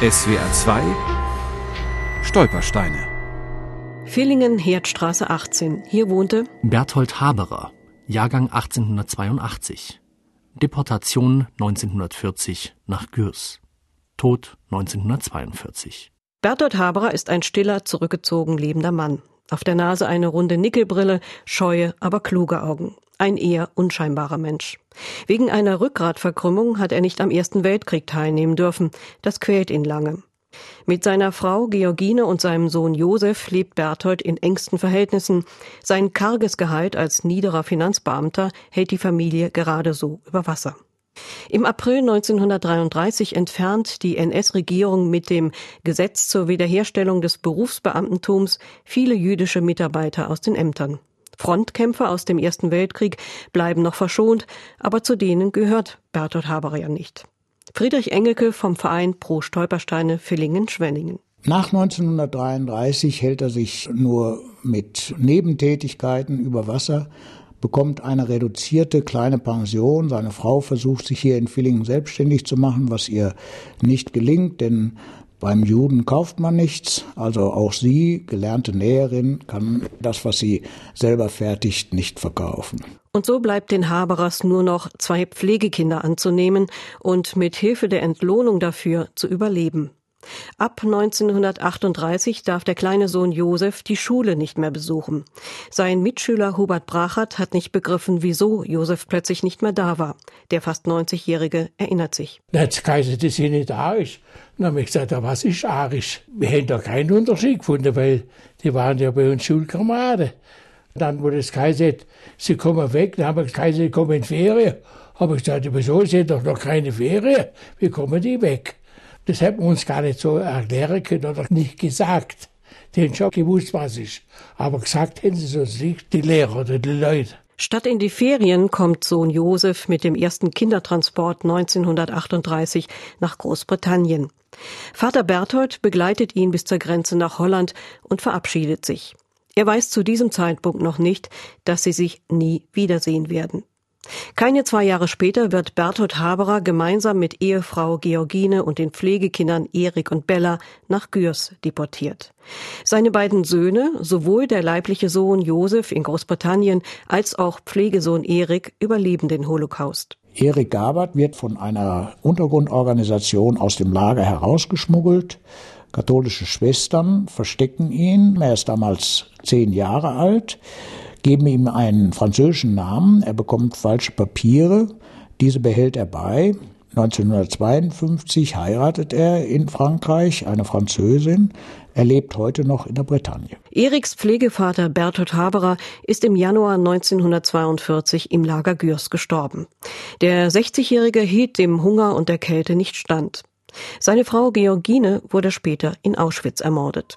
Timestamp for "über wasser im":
40.24-41.66